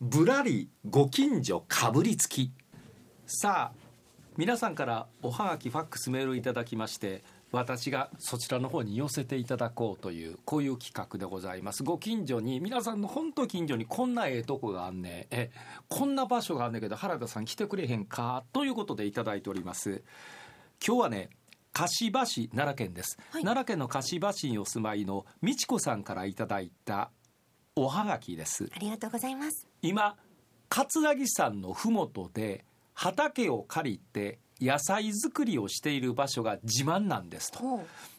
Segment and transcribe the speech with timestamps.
[0.00, 2.52] ぶらりご近所かぶりつき。
[3.26, 3.78] さあ
[4.36, 11.82] 皆さんからおはがきファックスメールいただきまして私がそちらの方に寄せていただこうというこういう企画でございます。
[11.82, 15.50] ご近所に皆さんの本当近所にこんなええとこがあんねえ
[15.88, 18.44] こんな場所があんねんけど原田さん来てくれへんか？
[18.52, 20.02] ということでいただいております。
[20.86, 21.30] 今日はね
[21.72, 27.10] 柏市奈良県です、はい、奈良県の柏市にお住まいの美智子さんからいただいた
[27.78, 28.68] おはがきです。
[28.74, 30.16] ありがとうございます今
[30.68, 37.58] 葛城山の麓で畑を借りて野菜作りをしている場所が自慢なんですと、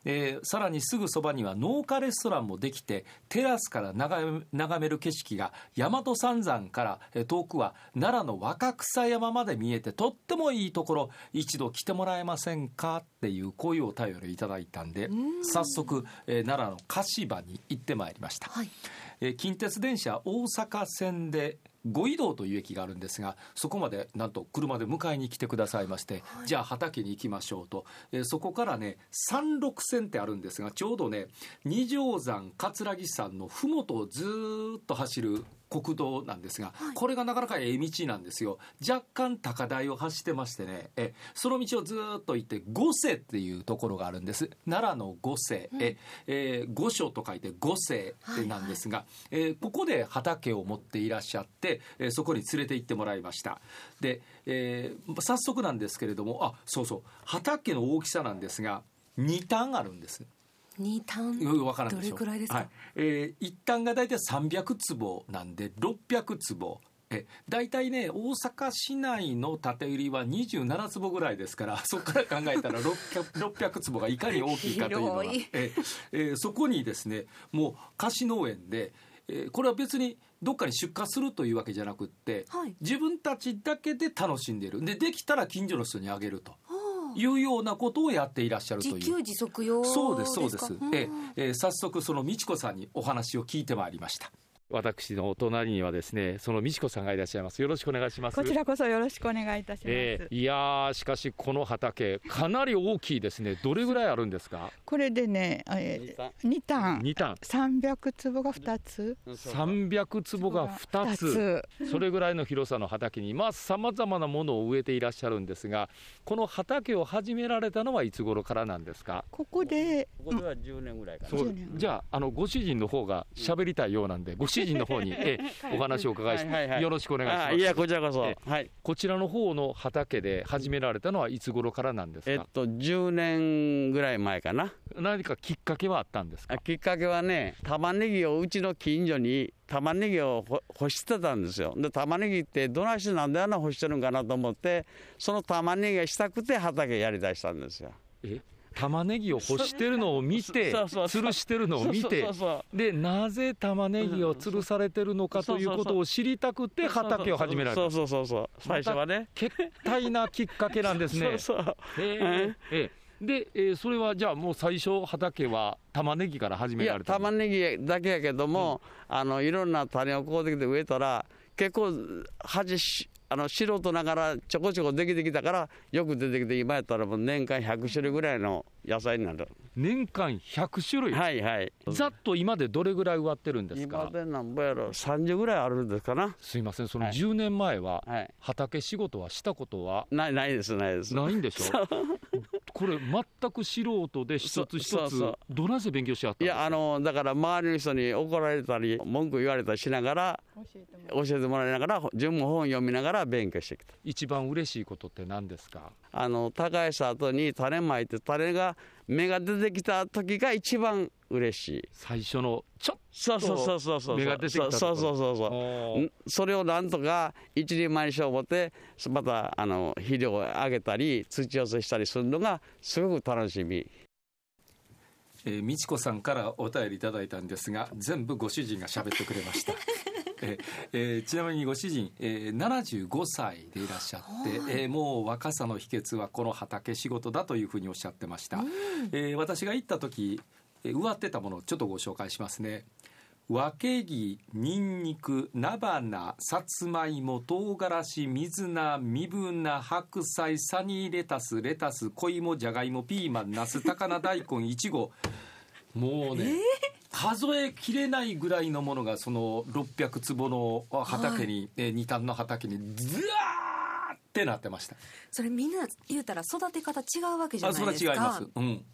[0.06, 15.10] えー、さらにすぐそばには農家レストランもできてテラスから眺める景色が大和三山から遠くは奈良の若草山まで見えてとってもいいところ一度来てもらえませんかっていうこういうお便りをいただいたんで
[15.42, 18.70] 早速、えー、奈良の柏に行ってまいりました、はい、
[19.22, 21.58] えー、近鉄電車大阪線で
[21.92, 31.28] 五移動という駅があるんですがそこまでなんと車で迎えに来てくださいまして、はい、じゃあ畑に行きましょうと、えー、そこからね山麓線ってあるんですがちょうどね
[31.66, 34.26] 二条山葛城山の麓をず
[34.78, 38.58] っと走る国道なんですが、はい、これがなかなかええ道なんですよ。
[38.88, 40.92] 若干高台を走ってましてね。
[40.96, 44.50] えその道をずっと行って五世っていうところがあるんです。
[44.68, 48.16] 奈良の五世、うん、ええー、御所と書いて五世
[48.48, 53.62] なんですが、はいはい、えー、ここで畑を持っていらっしゃって、えー、そこに連れて行ってもらいました。
[54.00, 57.04] で、えー、早速なんですけれどもあそうそう。
[57.26, 58.84] 畑の大きさなんですが
[59.18, 60.26] 2単あるんです
[60.80, 66.82] 二単分からんどれくらいですか、はい、えー、一単が大体300坪なんで600坪。
[67.10, 75.24] え大体ね大阪市内の建売りは27坪ぐらいですから そこから考えたら 600, 600坪がいかに大きいかというのは。
[75.24, 75.72] え、
[76.12, 78.92] えー、そこにですねもう貸し農園で、
[79.30, 84.84] えー、これは別にどっかに出荷するというわけじゃなくって、はい、自分たちだけで楽しんでいる。
[84.84, 86.56] でできたら近所の人にあげると。
[87.18, 88.96] いうようなことをやっていらっしゃるという。
[88.96, 94.32] 自給自足用そうですそうです、ええ早速その美智子さんにお話を聞いてまいりました
[94.70, 97.62] 私のお隣にはですねその美智子さんがいらっしゃいます。
[97.62, 98.36] よろしくお願いします。
[98.36, 103.58] こちらこそよろしくお願いいたします、えー、いやしかしこの畑かなり大きいですね。
[103.64, 104.72] どれぐらいあるんですか？
[104.84, 107.00] これでね、えー、2単。
[107.00, 107.36] 2単。
[107.36, 109.18] 300坪が2つ。
[109.26, 111.62] 300坪が2つ。
[111.90, 115.90] それぐらいの広さの畑にまあさまざまなものを植えていらっしゃるんですが
[116.26, 119.24] この畑を始められたのはいつ頃からなんですか？
[119.32, 121.44] ここでここでは10年ぐらいかな。
[121.76, 125.38] じゃああのご主人の方が喋りたいようなんでご主人の方に、 え
[125.74, 127.56] お話をお伺いして、よろしくお願いします。
[127.56, 128.22] いや、こちらこそ。
[128.22, 128.72] はい。
[128.82, 132.32] こちらの方の畑で始められたのはいつ頃からなんですか？
[132.32, 134.74] えっと、10年ぐらい前かな。
[134.96, 136.58] 何かきっかけはあったんですか？
[136.58, 141.74] きっかけはね、玉ねぎをうちの近所に玉ねぎを干してたんですよ。
[141.78, 144.86] で、玉ねぎってどないしてなんであんな干してるんかなと思って、
[145.18, 147.92] その玉ねぎがしたくて畑やりだしたんですよ。
[148.24, 148.40] え
[148.80, 152.30] 玉ねぎを干してるのを見て、吊るしてるのを見て、
[152.72, 157.90] でなぜ玉ねぎを吊るされてるのかということを知りたくて畑を始められた。
[157.90, 159.30] そうそうそう最初はね。
[159.34, 161.38] 決体なきっかけなんですね。
[161.40, 161.76] そ うそう。
[162.00, 171.26] ええで、えー、それはじゃあもう最初畑は玉ねぎから始められた玉ねぎだけやけども、うん、あのいろんな種をこうできて植えたら
[171.58, 171.92] 結構
[172.40, 179.50] 恥しあの素人ながらちょこちょこできてきたからよく出てきて今やったらもう年間100種類ぐらいの野菜になる。
[179.76, 181.14] 年間100種類？
[181.14, 181.74] はいはい。
[181.90, 184.08] ざっと今でどれぐらい植わってるんですか？
[184.10, 186.38] 今でなんぼやろ？30ぐらいあるんですかな。
[186.40, 188.02] すいませんその10年前は
[188.40, 190.08] 畑仕事はしたことは？
[190.10, 191.14] ないないですないです。
[191.14, 191.86] ないんでしょ？
[192.74, 196.60] これ全く素人で一つ一つどなぜ勉強しはったんですか？
[196.60, 200.40] いやあのだから周りの人に怒られたり文句言われたりしながら
[201.10, 205.92] 教えてもらいながら自分も本読みながら勉強してきた一番嬉しいことって何ですか？
[206.12, 208.76] あの耕した後に種まいて種が
[209.08, 211.90] 芽が出てきた時が一番嬉しい。
[211.94, 215.48] 最初のちょっとそうそうそうそう芽が出てきたそうそうそうそ
[216.04, 218.72] うそれをなんとか一人前にしよう思って
[219.10, 223.86] またあの肥料をあげたり土寄せしたりするのがすごく楽しみ。
[225.46, 229.74] えー、美智子さんからお便りいただいたんですが全部ご主人が喋ってくれました
[230.42, 230.58] え
[230.94, 234.22] えー、ちなみにご主人、えー、75歳でいらっしゃっ
[234.68, 238.70] て、えー、もう若さの秘訣はこの畑仕事だというふうにおっしゃってました、うん、
[239.12, 240.42] えー、私が行った時
[240.84, 242.86] 植わってたものをちょっとご紹介しますね。
[243.50, 255.12] わけぎ、にんにく、菜花、さつまいも、唐辛子、水菜、みぶ菜、白菜、サニーレタス、レタス、小芋、じゃがいも、ピーマン、ナス、高菜、大根、いちご。
[255.96, 256.56] もうね、
[257.18, 264.96] 数えきれないぐらいのものがその600坪の畑に、えー二反の畑にずわーってなってました。
[265.32, 268.12] それみんな言うたら育て方違うわけじゃあそれないですか。
[268.12, 268.86] は違います、うん、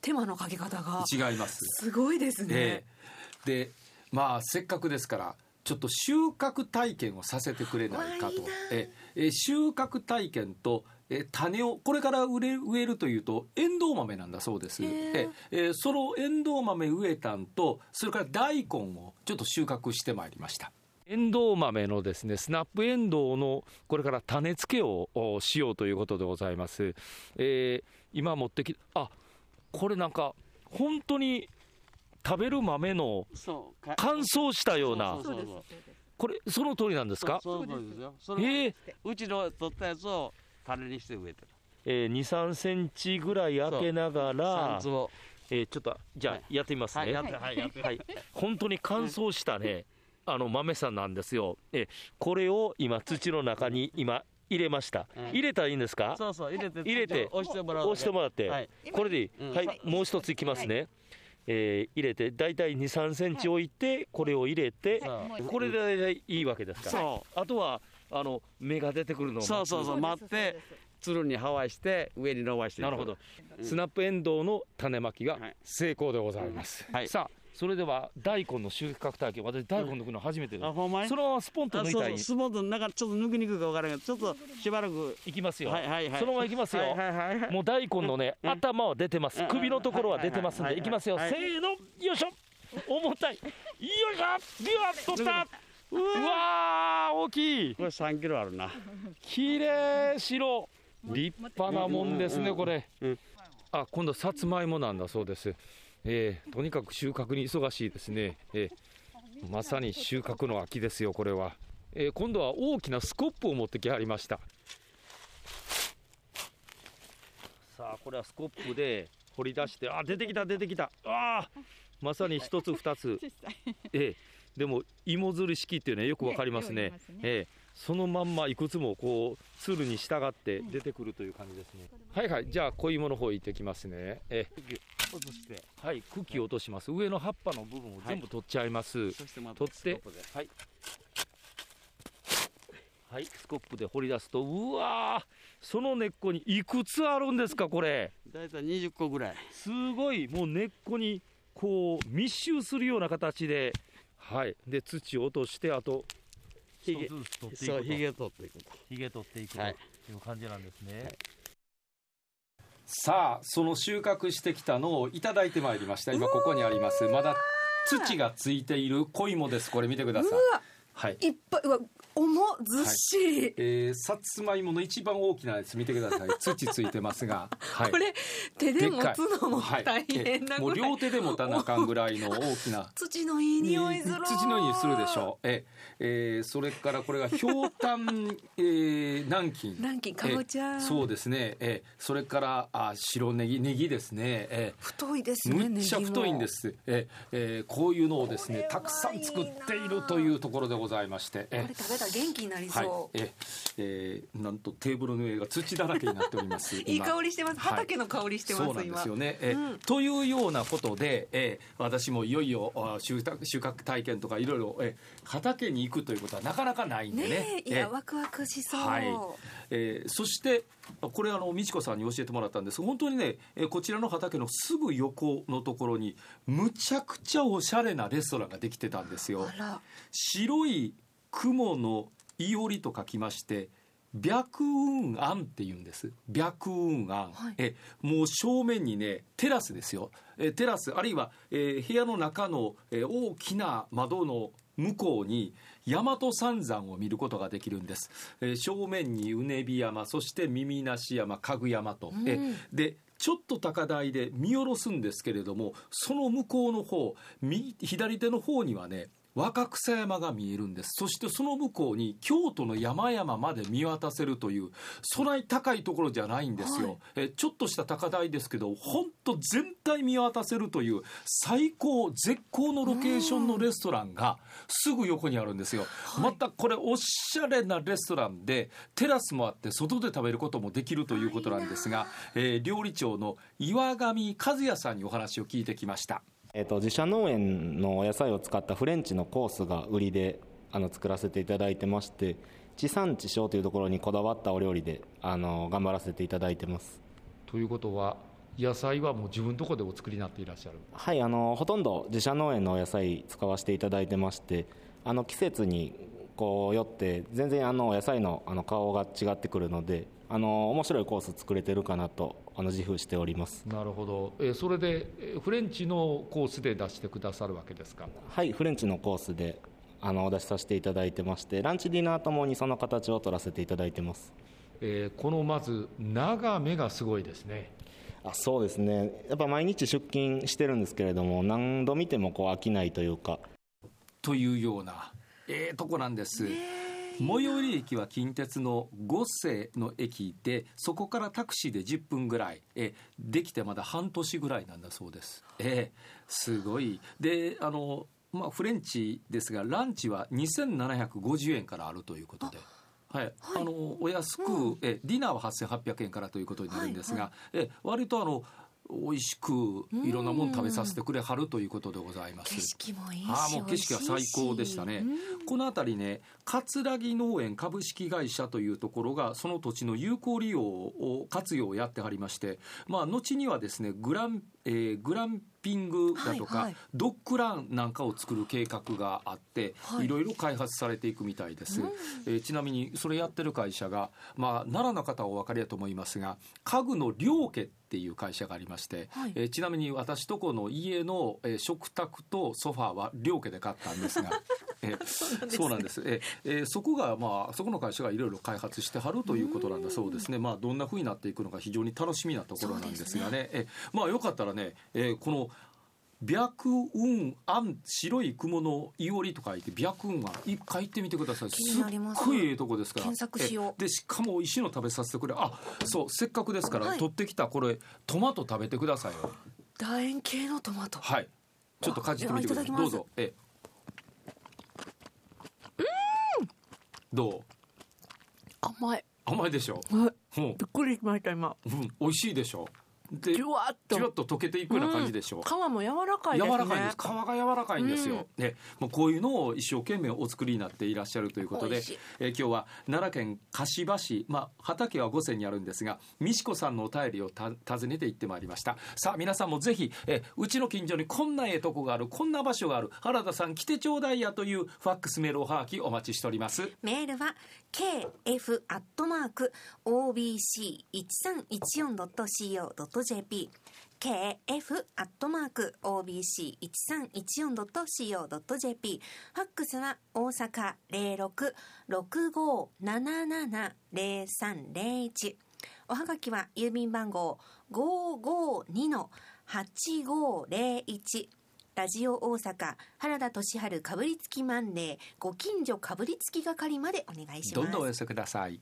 [0.00, 1.04] 手間のかけ方が。
[1.12, 1.58] 違います。
[1.84, 2.84] すごいですね、え
[3.44, 3.64] え。
[3.66, 3.72] で
[4.10, 8.34] まあせっかくですからちょっと収穫体験をさせてくれないかと。
[8.70, 8.88] え
[9.30, 14.82] 収穫体験とえ種をこれから植える植えるというとエンドウ豆なんだそうです。
[14.82, 20.72] へえええそのエンドウ豆植えたんとそれから大根をちょっと収穫してまいりました。
[21.06, 26.94] エンドウ豆のですねスナップエンドウのこれから種付けをおしようということでございます、
[27.36, 29.10] えー今持ってきあ
[29.72, 31.48] これなんか本当に
[32.26, 33.26] 食べる豆の
[33.96, 35.18] 乾燥したような。
[36.16, 37.40] これその通りなんですか？
[37.42, 38.14] そうそうですよ。
[38.38, 38.74] えー。
[39.04, 40.32] うちの取ったやつを
[40.66, 41.48] 種にして植えてる
[41.88, 44.80] えー、2、3センチぐらい開けながら
[45.48, 47.02] えーちょっとじゃあはいやってみますね。
[47.04, 48.00] はいやってはいやってはい、
[48.32, 49.84] 本当に乾燥したね、
[50.24, 51.56] あの豆さんなんですよ。
[51.72, 51.86] え
[52.18, 55.06] これを今土の中に今入れました。
[55.16, 56.16] うん入れたらいいんですか？
[56.18, 59.30] そうそう入れて入れて押してもらう押してもらって、はいこれでいい。
[59.38, 60.88] うんはい、もう一ついきますね。
[61.46, 66.90] えー入れてだいたい2、3センチ置いて、これを入れて、そうこれで大体いいわけですから。
[66.92, 70.58] そあとはあの芽が出てくるのをそうそうそう待って
[71.00, 73.16] つるにはわして上に伸ばしてなるほど、
[73.58, 73.64] うん。
[73.64, 75.56] スナップエンドウの種まきがはい。
[75.62, 77.08] 成功でございます、はい。
[77.08, 81.08] さあそれでは大根の収穫体験私大根抜くの初めてです、あほんまに？
[81.08, 86.20] そのままスポンと抜いたらいスポンとなんかちょっと抜きにくいか分からんけどちょっとしばらくいきますよ、はいはいはい。
[86.20, 87.52] そのままいきますよ、はいはいはいはい。
[87.52, 88.50] もう大根のね、うん。
[88.50, 89.40] 頭は出てます。
[89.40, 91.30] うん首のところは出てますんでいきますよ、はい。
[91.30, 92.28] せーのよいしょ。
[92.86, 93.34] 重たい。
[93.36, 94.64] よいしょ。
[94.64, 95.46] ビワッとった。
[95.92, 97.74] うわー大きい。
[97.74, 98.70] これ3キロあるな。
[99.22, 100.68] きれい白
[101.04, 103.18] 立派なもんですねこれ、うん。
[103.70, 105.54] あ今度さつまいもなんだそうです、
[106.08, 108.76] えーとにかく収穫に忙しいですね、えー
[109.50, 111.52] まさに収穫の秋ですよこれは、
[111.94, 114.40] えー今度は大きなスコップを持ってきはりました。
[117.76, 120.90] さあこれはスコップで掘り出してあ出てきた出てきた。
[121.04, 121.60] あー
[122.00, 123.20] まさに一つ二つ。
[123.92, 124.16] ええ、
[124.56, 126.92] でも芋づる式っていうのはよくわかりますね。
[127.22, 134.22] ええ、そのまんまいくつもこうつるに従って出てくるという感じですね、はいはいじゃあ小芋の方行ってきますね。
[134.30, 134.46] え
[135.16, 136.90] 落としてえはい茎を落とします。
[136.92, 139.12] 上の葉っぱの部分を全部取っちゃいます。
[139.12, 139.96] そしてまた取って。
[139.96, 140.24] スコップで。
[140.34, 140.48] はい。
[143.08, 145.24] はいスコップで掘り出すとうわー
[145.62, 148.12] その根っこにいくつあるんですかこれ。
[148.30, 149.36] 大体20個ぐらい。
[149.52, 150.28] すごい。
[150.28, 151.22] もう根っこに
[151.54, 153.72] こう密集するような形で。
[154.18, 154.56] はい。
[154.66, 156.04] で土を落としてあと
[156.80, 157.06] ひげ。
[157.06, 157.82] 取っていくと。
[157.82, 158.70] ひげ取っていくと。
[158.88, 159.76] ひげ取っていくとはい
[160.10, 161.18] いう感じなんですね、はい
[162.86, 166.12] さあその収穫してきたのをいただいてまいりました。
[166.12, 167.04] 今ここにあります。
[167.08, 167.36] まだ
[167.88, 169.72] 土がついている小芋です。
[169.72, 170.32] これ見てください。
[170.92, 171.16] はい。
[171.20, 171.60] いっぱい。
[171.64, 171.78] うわ
[172.16, 176.28] 重っずっしり、えー、さつまいもの一番大きなやつ見てください。
[176.40, 178.14] 土ついてますが、はい、これ
[178.56, 179.84] 手で持つのもはい。
[179.84, 182.90] 大変なぐらい、えもう両手で持たなあかんぐらいの大きな。
[182.94, 184.14] 土のいい匂いする。
[184.24, 185.38] 土の匂いするでしょ。
[185.42, 185.64] うえ、
[185.98, 189.74] えー、それからこれがひょうたん、えー、南京。
[189.74, 190.76] 南京かぼちゃ。
[190.76, 193.60] えそうですね、えー、それからあ白ネギ。
[193.60, 203.32] ネギですね、え太いですー、ねむっちゃ太いんです、えーえー、こういうのをですねたくさん作っているというところでございまして、えこれ食べたら元気になりはいそう、え
[203.78, 206.76] えーなんとテーブルの上が土だらけになっております。
[206.80, 207.58] いい今香りしてます。
[207.60, 209.38] はい畑の香りしてます、そうなんですよね。
[209.40, 209.78] えうん。
[209.80, 217.40] というようなことで、えー私もいよいよあ収穫収穫体験とかいろいろ、えー畑に行くということはなかなかないんで今ね。
[217.40, 219.04] ねえいや、ワクワクしそう、はい。
[219.70, 220.64] えーそして
[221.00, 222.80] これあの美智子さんに教えてもらったんです。
[222.80, 226.16] が本当にね、えーこちらの畑のすぐ横のところに
[226.46, 229.46] むちゃくちゃおしゃれなレストランができてたんですよ。
[230.12, 230.94] 白い
[231.30, 233.68] 雲のいおりと書きまして
[234.18, 236.10] 白雲庵って言うんです。
[236.32, 237.54] 白雲庵、はい。
[237.58, 240.10] えもう正面にねテラスですよ。
[240.38, 245.54] えテラスあるいは、えー部屋の中の、えー大きな窓の向こうに
[245.86, 252.56] 大和三山を見ることができるんです、えー正面にうねび山そして耳なし山かぐ山と、えうん。
[252.72, 260.92] でちょっと高台で見下ろすんですけれどもその向こうの方右左手の方にはね若草山が見えるんです。
[260.94, 264.70] そしてその向こうに京都の山々まで見渡せるという
[265.02, 266.98] そない高いところじゃないんですよ、はい。
[267.16, 274.38] えちょっとした高台ですけど本当全体見渡せるという最高絶好のロケーションのレストランが
[274.68, 275.86] すぐ横にあるんですよ、
[276.20, 286.22] またこれおしゃれなレストランでテラスもあって外で食べることもできるということなんですが、えー料理長の岩上和也さんにお話を聞いてきました
[286.58, 290.40] えっと、自社農園のお野菜を使ったフレンチのコースが売りで
[290.72, 292.36] あの作らせていただいてまして
[292.78, 297.02] 地産地消というところにこだわったお料理であの頑張らせていただいてます。
[297.44, 298.16] ということは
[298.58, 300.78] 野菜はもう自分とこでお作りになっていらっしゃる？
[300.94, 304.64] はいあのほとんど自社農園のお野菜使わせていただいてまして
[305.04, 313.64] あの季節にこうよって全然あのお野菜のあの顔が違ってくるのであの面白いコース作れてるかなとあの自負しております。
[313.66, 318.08] なるほど、えーそれでえーフレンチのコースで出してくださるわけですか？
[318.28, 319.60] はいフレンチのコースで
[320.00, 324.32] あのお出しさせていただいてましてランチディナーともにその形を取らせていただいてます。
[324.80, 327.72] えーこのまず眺めがすごいですね。
[328.24, 329.12] あそうですね。
[329.28, 333.38] やっぱ毎日出勤してるんですけれども何度見てもこう飽きないというか。
[334.20, 335.12] というような
[335.46, 336.44] ええとこなんです、
[337.18, 345.44] 最寄り駅は近鉄の五世の駅でそこからタクシーで10分ぐらいえできてまだ半年ぐらいなんだそうです。
[345.58, 345.92] ええ
[346.28, 347.00] すごい。
[347.18, 352.58] であのまあフレンチですがランチは2750円からあるということで。
[353.08, 358.42] はい、あのお安く、えディナーは8800円からということになるんですが、え割とあの
[358.90, 359.52] 美味しく
[360.04, 362.54] いろんなもの食べさせてくれはるということでございます。
[362.54, 365.04] 景色もいいしああもう景色は最高でしたね。
[365.46, 381.80] この辺りね桂木農園株式会社というところがその土地の有効利用を活用をやってはりまして、まあ後にはですねグラン、えーグランピングだとか、はいはいドッグランなんかを作る計画があって、はいいろいろ開発されていくみたいです。
[382.26, 394.30] えーちなみにそれやってる会社がまあ奈良の方はお分かりだと思いますが家具の両家っていう会社がありまして、はいえーちなみに私とこの家の、えー食卓とソファーは両家で買ったんですが、
[394.82, 396.02] えーそうなんです。
[396.04, 400.38] えーえーそこがまあそこの会社がいろいろ開発してはるということなんだそうですね。
[400.38, 403.50] まあどんな風になっていくのか非常に楽しみなところなんですがね。
[403.52, 404.55] えーまあよかったらね、
[404.94, 405.48] えーこの
[406.24, 406.48] 白
[406.92, 410.34] 雲庵白い雲のいおりと書いて白雲庵。
[410.46, 411.50] 一回行ってみてください。
[411.50, 411.56] す。
[411.78, 411.84] っ
[412.24, 413.04] ごいええとこですから。
[413.04, 413.74] 検索しよう。
[413.78, 415.34] えでしかも美味しいの食べさせてくれ。
[415.36, 415.52] あ
[415.84, 416.98] そうせっかくですから、はい。
[416.98, 419.30] 取ってきたこれトマト食べてくださいよ。
[419.78, 421.00] 楕円形のトマト。
[421.00, 421.28] はい。
[421.82, 422.76] ちょっとかじってみてください。
[422.76, 423.06] どうぞ。
[423.18, 423.34] え。
[427.12, 427.42] どう？
[428.62, 429.04] 甘い。
[429.26, 429.80] 甘いでしょ？
[429.90, 430.40] はい。
[430.40, 431.54] うん、びっくりしました今。
[431.66, 432.66] うん、美味しいでしょ？
[433.12, 433.96] でじゅわっと。
[433.96, 436.52] じゅわっと溶けていくような感じでしょ、皮も柔らかいですね。
[436.52, 436.96] 柔らかいんです。
[436.96, 438.56] 皮が柔らかいんですよ、ね。
[438.78, 441.82] もうこういうのを一生懸命お作りになっていらっしゃるということで
[442.18, 448.76] えー今日は奈良県柏市、まあ、畑は五泉にあるんですが美智子さんのお便りをた訪ねて行ってまいりました。
[448.96, 456.70] さあ皆さんもぜひ、えーうちの近所にこんなええとこがあるこんな場所がある原田さん来てちょうだいやというファックスメールおはがきお待ちしております。
[456.82, 457.34] メールは
[457.72, 459.52] kf アットマーク
[459.84, 460.38] obc
[460.92, 463.48] 一三一四ドット co ドット jp
[463.98, 469.00] kf アットマーク obc 一三一四ドット co ドット jp
[469.34, 471.54] ファックスは大阪零六
[471.88, 475.38] 六五七七零三零一。
[475.88, 477.38] おはがきは郵便番号
[477.70, 479.10] 五五二の
[479.44, 481.30] 八五零一。
[481.74, 487.54] ラジオ大阪原田俊治かぶりつきマンデーご近所かぶりつき係までお願いします。
[487.54, 488.60] どんどんお寄せください。